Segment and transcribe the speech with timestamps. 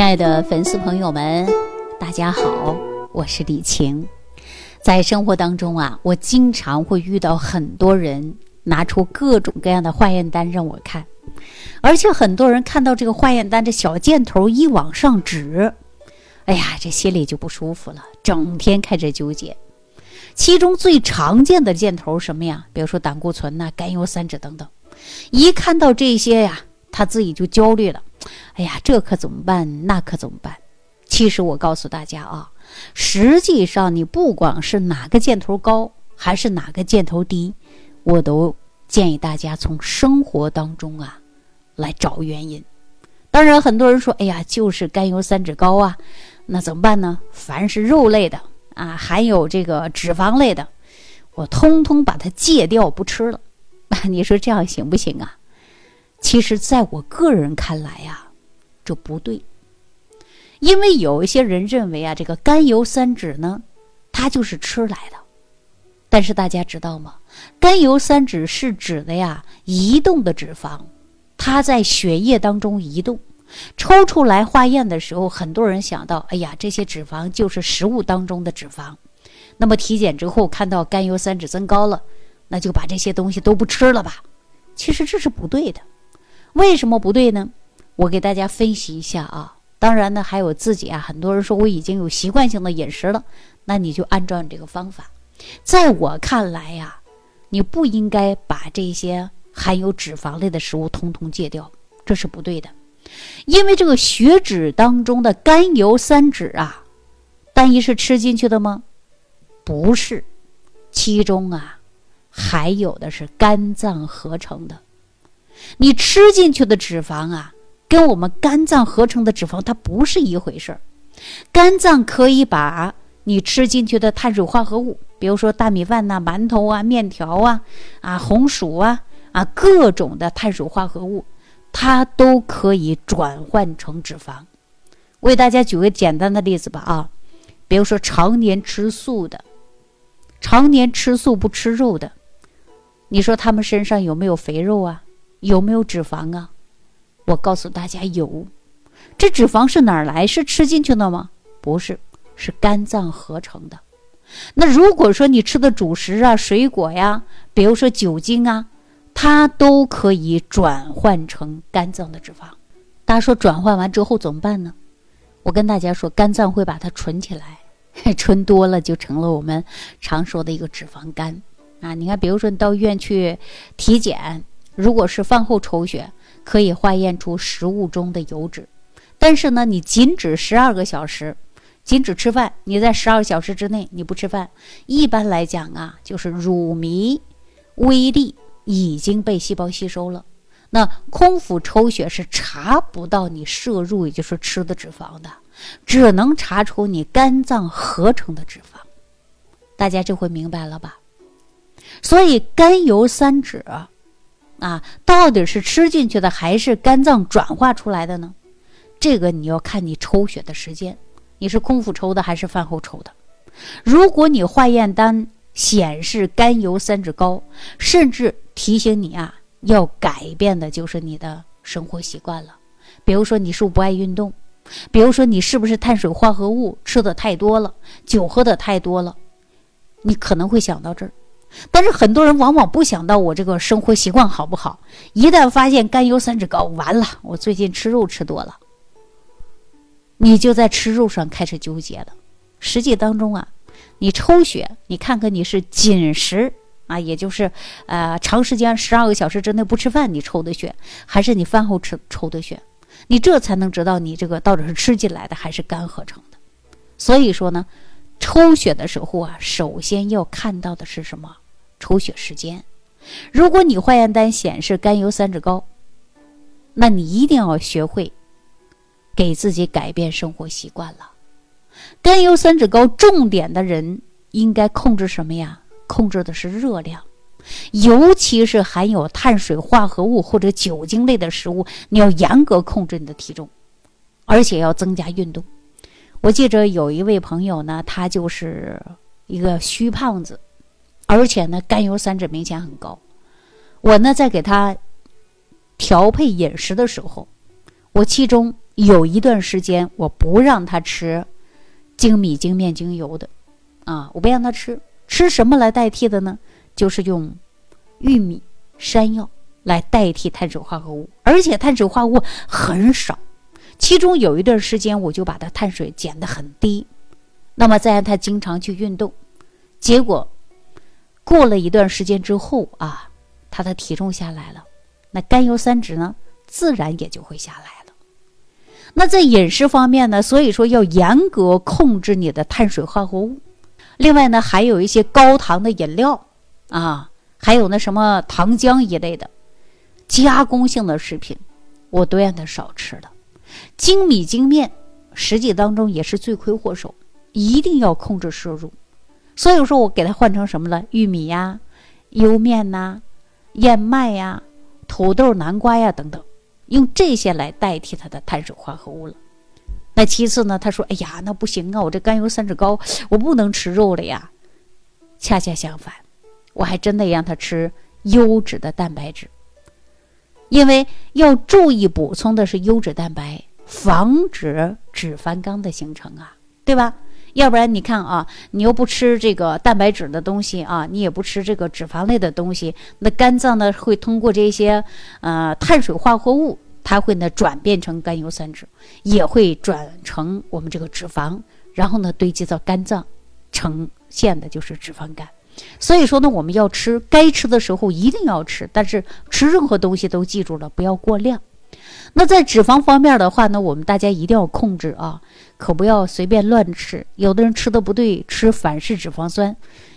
[0.00, 1.46] 亲爱的粉丝朋友们，
[1.98, 2.74] 大家好，
[3.12, 4.08] 我是李晴。
[4.82, 11.04] 在生活当中啊，我经常会遇到很多人拿出各种各样的化验单让我看，
[11.82, 15.74] 而且很多人看到这个化验单这小箭头一往上指，
[16.46, 19.54] 哎呀，这心里就不舒服了，整天开始纠结。
[20.34, 22.64] 其中最常见的箭头什么呀？
[22.72, 24.66] 比如说胆固醇呐、甘油三酯等等。
[25.30, 26.60] 一看到这些呀，
[26.90, 28.02] 他自己就焦虑了。
[28.54, 29.86] 哎呀，这可怎么办？
[29.86, 30.56] 那可怎么办？
[31.06, 32.50] 其实我告诉大家啊，
[32.94, 37.52] 实际上你不管是哪个箭头高，还是哪个箭头低，
[38.04, 38.54] 我都
[38.86, 41.18] 建议大家从生活当中啊
[41.74, 42.64] 来找原因。
[43.32, 45.96] 当然，很多人说，哎呀，就是甘油三酯高啊，
[46.46, 47.18] 那怎么办呢？
[47.32, 48.40] 凡是肉类的
[48.74, 50.68] 啊，含有这个脂肪类的，
[51.34, 53.40] 我通通把它戒掉，不吃了。
[54.04, 55.36] 你说这样行不行啊？
[56.20, 58.29] 其实，在我个人看来呀，
[58.84, 59.44] 这不对。
[60.60, 63.62] 因为有一些人认为啊，这个甘油三酯呢，
[64.12, 65.16] 它就是吃来的。
[66.08, 67.14] 但是大家知道吗？
[67.60, 70.80] 甘油三酯是指的呀，移动的脂肪，
[71.38, 73.18] 它在血液当中移动，
[73.76, 78.96] 抽出来化验的时候，很多人想到，哎呀，这些脂肪就是食物当中的脂肪。
[79.56, 82.02] 那么体检之后看到甘油三酯增高了，
[82.48, 84.16] 那就把这些东西都不吃了吧？
[84.74, 85.80] 其实这是不对的。
[86.54, 87.48] 为什么不对呢？
[88.00, 89.56] 我给大家分析一下啊。
[89.78, 93.22] 当然呢，还有自己啊，很多人说我已经有习惯性的饮食了，
[93.66, 95.10] 那你就按照你这个方法。
[95.62, 97.00] 在我看来呀，
[97.50, 101.70] 你不应该把这些含有脂肪类的食物通通戒掉，
[102.06, 102.70] 这是不对的。
[103.44, 106.82] 因为这个血脂当中的甘油三酯啊，
[107.52, 108.82] 单一是吃进去的吗？
[109.62, 110.24] 不是，
[110.90, 111.78] 其中啊，
[112.30, 114.78] 还有的是肝脏合成的。
[115.76, 117.54] 你吃进去的脂肪啊，
[117.90, 120.80] 跟我们肝脏合成的脂肪它不是一回事儿。
[121.52, 127.62] 肝脏可以把你吃进去的碳水化合物，比如说大米饭呐、馒头啊、面条啊、
[128.00, 131.24] 啊红薯啊、啊各种的碳水化合物，
[131.72, 134.44] 它都可以转换成脂肪。
[135.18, 137.10] 我给大家举个简单的例子吧啊，
[137.66, 139.44] 比如说常年吃素的，
[140.40, 142.12] 常年吃素不吃肉的，
[143.08, 145.02] 你说他们身上有没有肥肉啊？
[145.40, 146.50] 有没有脂肪啊？
[147.30, 148.44] 我告诉大家有，
[149.16, 150.26] 这脂肪是哪儿来？
[150.26, 151.30] 是吃进去的吗？
[151.60, 151.96] 不是，
[152.34, 153.78] 是肝脏合成的。
[154.54, 157.22] 那如果说你吃的主食啊、水果呀，
[157.54, 158.66] 比如说酒精啊，
[159.14, 162.46] 它都可以转换成肝脏的脂肪。
[163.04, 164.74] 大家说转换完之后怎么办呢？
[165.44, 167.60] 我跟大家说，肝脏会把它存起来，
[168.18, 169.64] 存多了就成了我们
[170.00, 171.40] 常说的一个脂肪肝
[171.80, 171.94] 啊。
[171.94, 173.38] 你看，比如说你到医院去
[173.76, 174.44] 体检。
[174.80, 176.10] 如果是饭后抽血，
[176.42, 178.66] 可以化验出食物中的油脂，
[179.18, 181.36] 但是呢，你仅止十二个小时，
[181.84, 184.48] 仅止吃饭，你在十二小时之内你不吃饭，
[184.86, 187.20] 一般来讲啊，就是乳糜
[187.74, 190.24] 微粒已经被细胞吸收了，
[190.70, 195.30] 那空腹抽血是查不到你摄入，也就是吃的脂肪的，
[195.84, 198.80] 只能查出你肝脏合成的脂肪，
[199.76, 200.96] 大家这回明白了吧？
[202.00, 203.62] 所以甘油三酯。
[204.60, 208.34] 啊，到底是吃进去的还是肝脏转化出来的呢？
[209.00, 210.96] 这个你要看你抽血的时间，
[211.38, 213.10] 你是空腹抽的还是饭后抽的？
[213.82, 217.42] 如果你化验单显示甘油三酯高，
[217.78, 222.56] 甚至提醒你啊，要改变的就是你的生活习惯了。
[223.04, 224.32] 比如说你是不是不爱运动，
[224.90, 229.16] 比如说你是不是碳水化合物吃的太多了，酒喝的太多了，
[230.02, 231.12] 你可能会想到这儿。
[231.70, 234.78] 但是很多人往往不想到我这个生活习惯好不好，
[235.12, 238.56] 一旦发现甘油三酯高，完了，我最近吃肉吃多了，
[240.16, 242.08] 你就在吃肉上开始纠结了。
[242.60, 243.48] 实际当中啊，
[243.98, 246.52] 你抽血，你看看你是紧食
[246.86, 247.50] 啊，也就是
[247.86, 250.74] 呃长时间十二个小时之内不吃饭你抽的血，
[251.04, 252.62] 还是你饭后吃抽的血，
[253.08, 256.38] 你这才能知道你这个到底是吃进来的还是肝合成的。
[256.96, 257.66] 所以说呢。
[258.22, 261.38] 抽血的时候啊，首先要看到的是什么？
[261.80, 262.62] 抽血时间。
[263.32, 265.66] 如果你化验单显示甘油三酯高，
[266.74, 268.12] 那你一定要学会
[269.16, 271.10] 给自己改变生活习惯了。
[272.00, 275.60] 甘油三酯高，重点的人应该控制什么呀？
[275.86, 277.02] 控制的是热量，
[277.72, 283.48] 尤其是含有碳水化合物或者酒精类的食物，你要严格控制你的体重，
[284.24, 285.42] 而且要增加运动。
[286.20, 288.80] 我记着有一位朋友呢，他就是
[289.26, 290.38] 一个虚胖子，
[291.10, 292.96] 而且呢，甘油三酯明显很高。
[293.80, 294.76] 我呢，在给他
[295.76, 297.26] 调配饮食的时候，
[297.90, 301.26] 我其中有一段时间我不让他吃
[301.96, 303.28] 精米、精面、精油的，
[303.86, 306.38] 啊，我不让他吃，吃什么来代替的呢？
[306.76, 307.34] 就是用
[307.98, 308.40] 玉米、
[308.78, 309.28] 山药
[309.64, 313.18] 来代替碳水化合物，而且碳水化合物很少。
[313.80, 316.86] 其中有一段时间，我就把它碳水减得很低，
[317.56, 319.12] 那么再让他经常去运动，
[319.80, 320.29] 结果
[321.30, 323.08] 过了一段时间之后啊，
[323.52, 324.64] 他的体重下来了，
[325.12, 326.12] 那甘油三酯呢，
[326.48, 327.92] 自然也就会下来了。
[328.94, 333.38] 那在饮食方面呢，所以说要严格控制你的碳水化合物。
[333.96, 336.26] 另外呢，还有一些高糖的饮料
[336.68, 339.30] 啊，还有那什么糖浆一类的
[340.08, 341.38] 加工性的食品，
[341.90, 343.02] 我都让他少吃了。
[343.76, 344.68] 精米精面，
[345.14, 346.92] 实际当中也是罪魁祸首，
[347.30, 348.72] 一定要控制摄入。
[349.36, 350.84] 所以说我给他换成什么了？
[350.90, 351.60] 玉米呀、
[352.10, 353.00] 莜面呐、
[353.54, 354.42] 燕麦呀、
[354.86, 356.22] 土豆、南瓜呀等等，
[356.66, 359.14] 用这些来代替它的碳水化合物了。
[359.94, 362.78] 那其次呢，他说：“哎呀，那不行啊，我这甘油三酯高，
[363.08, 364.30] 我不能吃肉了呀。”
[365.18, 365.92] 恰恰相反，
[366.54, 367.70] 我还真得让他吃
[368.02, 369.28] 优质的蛋白质，
[370.48, 373.42] 因为要注意补充的是优质蛋白。
[373.66, 376.34] 防止脂肪肝的形成啊，
[376.64, 376.92] 对吧？
[377.34, 384.82] 要不然你看啊，你又不吃这个蛋白质的东西啊，你也不吃这个脂肪类的东西，那肝脏呢会通过这些
[385.20, 388.64] 呃碳水化合物，它会呢转变成甘油三酯，
[389.02, 391.40] 也会转成我们这个脂肪，
[391.74, 393.04] 然后呢堆积到肝脏，
[393.52, 395.28] 呈现的就是脂肪肝。
[395.78, 401.40] 所以说呢，我们要吃该吃的时候一定要吃，但是吃任何东西都记住了，不要过量。
[402.12, 405.20] 那在脂肪方面的话呢，我们大家一定要控制啊，
[405.56, 407.06] 可不要随便乱吃。
[407.14, 409.56] 有的人吃的不对，吃反式脂肪酸。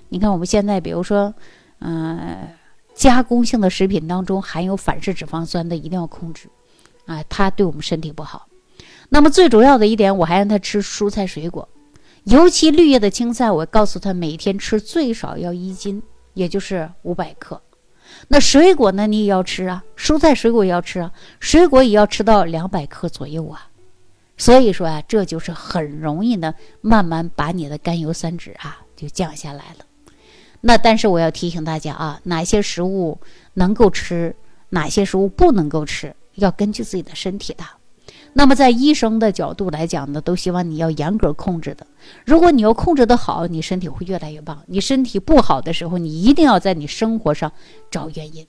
[0.10, 1.34] 你看我们现在，比如说，
[1.80, 2.50] 嗯，
[2.94, 6.48] 加工性的食品当中含有反式脂肪酸的，一定要控制
[7.06, 8.48] 啊，它对我们身体不好。
[9.10, 11.68] 那么最主要的一点，我还让他吃蔬菜水果，
[12.26, 16.02] 尤其绿叶的青菜，我告诉他每天吃最少要一斤，
[16.36, 17.62] 也就是五百克。
[18.28, 19.08] 那水果呢？
[19.08, 23.70] 你也要吃啊，蔬菜水果也要吃啊，水果也要吃到两百克左右啊。
[24.38, 29.86] 所以说啊，这就是很容易呢，慢慢把你的甘油三酯啊就降下来了。
[30.62, 33.20] 那但是我要提醒大家啊，哪些食物
[33.54, 34.36] 能够吃，
[34.70, 37.64] 哪些食物不能够吃，要根据自己的身体的。
[38.34, 41.86] 那么在医生的角度来讲呢，都希望你要严格控制的。
[42.26, 44.64] 如果你要控制的好，你身体会越来越棒。
[44.68, 47.52] 你身体不好的时候，你一定要在你生活上
[47.92, 48.46] 找原因。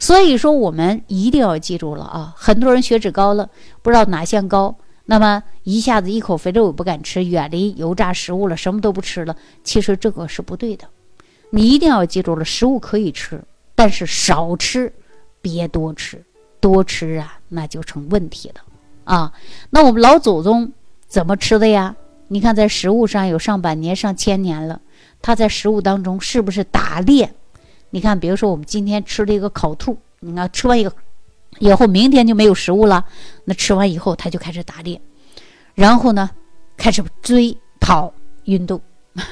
[0.00, 2.34] 所以说，我们一定要记住了啊！
[2.36, 3.48] 很多人血脂高了，
[3.82, 9.36] 不知道哪项高，那么一下子一口肥肉也不敢吃，远离油炸食物了，什么都不吃了。
[9.62, 10.88] 其实这个是不对的。
[11.50, 13.40] 你一定要记住了，食物可以吃，
[13.76, 14.92] 但是少吃，
[15.40, 16.24] 别多吃。
[16.58, 18.56] 多吃啊，那就成问题了。
[19.04, 19.32] 啊，
[19.70, 20.72] 那我们老祖宗
[21.06, 21.94] 怎么吃的呀？
[22.28, 24.80] 你看，在食物上有上百年、上千年了，
[25.20, 27.30] 他在食物当中是不是打猎？
[27.90, 30.92] 你看，比如说我们今天吃了一个烤兔，你看吃完一个
[31.58, 33.04] 以后，明天就没有食物了。
[33.44, 35.00] 那吃完以后，他就开始打猎，
[35.74, 36.30] 然后呢，
[36.76, 38.12] 开始追跑
[38.44, 38.80] 运动，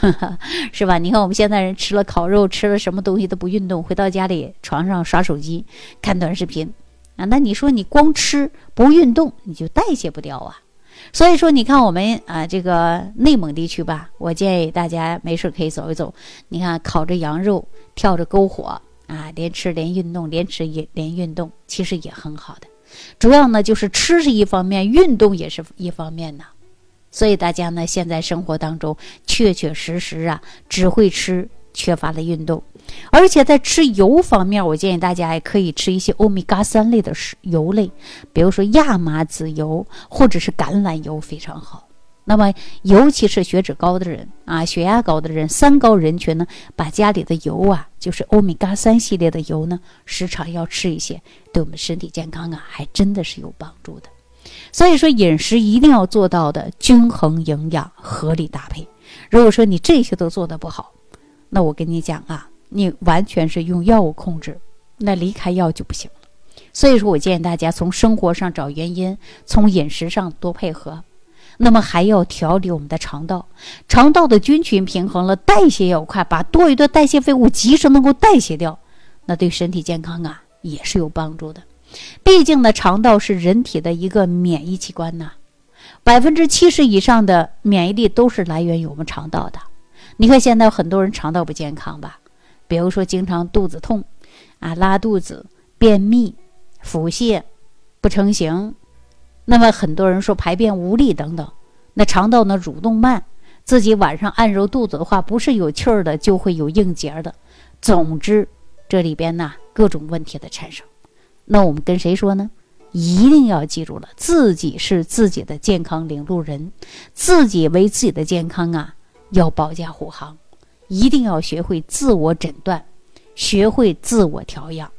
[0.70, 0.98] 是吧？
[0.98, 5.64] 你看我们现在人吃了烤肉，吃了什么东西都不运动，回到家里床上刷手机、
[6.02, 6.72] 看短视频。
[7.16, 10.60] 啊，那你说你光吃不运动，你就代谢不掉啊。
[11.12, 16.14] 所以说，你看我们啊，这个内蒙地区吧，我建议大家没事可以走一走。
[16.48, 22.66] 你看，烤着羊肉，跳着篝火啊，连吃连运动，连吃也连运动，其实也很好的。
[23.18, 26.44] 主要呢，就是吃是一方面，运动也是一方面呢。
[27.10, 31.48] 所以大家呢，现在生活当中确确实实啊，只会吃。
[31.74, 32.62] 缺乏了运动，
[33.10, 37.90] 而且在吃油方面，我建议大家也可以吃一些欧米伽三类的食油类，
[38.32, 41.88] 比如说亚麻籽油或者是橄榄油非常好。
[42.24, 51.20] 那么，尤其是血脂高的人啊，血压高的人，三高人群呢，把家里的油啊，就是欧米伽三系列的油呢，时常要吃一些，
[51.52, 54.08] 对我们身体健康啊，还真的是有帮助的。
[54.70, 58.86] 所以说，饮食一定要做到的均衡营养、合理搭配。
[59.28, 60.92] 如果说你这些都做得不好，
[61.54, 64.58] 那我跟你讲啊，你完全是用药物控制，
[64.96, 66.28] 那离开药就不行了。
[66.72, 71.04] 所以说我建议大家从生活上找原因，从饮食上多配合。
[71.58, 73.46] 那么还要调理我们的肠道，
[73.86, 78.78] 肠道的菌群平衡了，代谢要快，把多余的代谢废物及时能够代谢掉，
[79.26, 81.62] 那对身体健康啊也是有帮助的。
[82.24, 85.32] 毕竟呢，肠道是人体的一个免疫器官呐，
[86.02, 89.60] 百分之七十以上的免疫力都是来源于我们肠道的。
[90.16, 92.20] 你看，现在很多人肠道不健康吧？
[92.68, 94.04] 比如说，经常肚子痛，
[94.60, 95.46] 啊，拉肚子、
[95.78, 96.34] 便秘、
[96.80, 97.42] 腹泻、
[98.00, 98.74] 不成形。
[99.44, 101.50] 那么很多人说排便无力等等，
[101.94, 103.24] 那肠道呢蠕动慢，
[103.64, 107.34] 自己晚上按揉肚子的话，不是有气儿的，就会有硬结的。
[107.80, 108.48] 总之，
[108.88, 110.86] 这里边呢各种问题的产生。
[111.44, 112.50] 那我们跟谁说呢？
[112.92, 116.70] 一定要记住了，自己是自己的健康领路人，
[117.14, 118.94] 自己为自己的健康啊
[119.32, 120.38] 要保驾护航，
[120.88, 122.84] 一定要学会自我诊断，
[123.34, 124.90] 学会自我调养。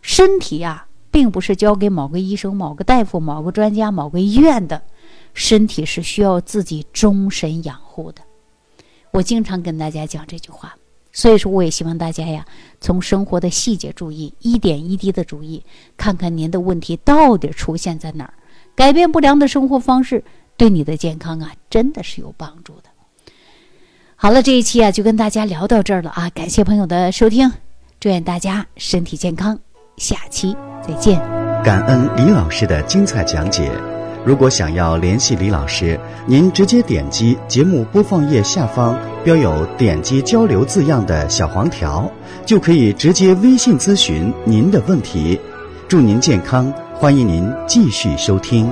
[0.00, 4.82] 身体呀，并不是交给某个医生、某个大夫、某个专家、某个医院的，
[5.34, 8.22] 身体是需要自己终身养护的。
[9.10, 10.76] 我经常跟大家讲这句话。
[11.10, 12.46] 所以说，我也希望大家呀，
[12.80, 15.64] 从生活的细节注意，一点一滴的注意，
[15.96, 18.34] 看看您的问题到底出现在哪儿。
[18.76, 20.22] 改变不良的生活方式，
[20.56, 22.87] 对你的健康啊，真的是有帮助的。
[24.20, 27.48] 好了，这一期啊，就跟大家聊到这儿了啊，感谢朋友的收听，
[28.00, 29.56] 祝愿大家身体健康，
[29.96, 31.20] 下期再见。
[31.62, 33.70] 感恩李老师的精彩讲解。
[34.24, 35.96] 如果想要联系李老师，
[36.26, 42.10] 您直接点击节目播放页下方标有“点击交流”字样的小黄条，
[42.44, 45.40] 就可以直接微信咨询您的问题。
[45.86, 48.68] 祝您健康，欢迎您继续收听。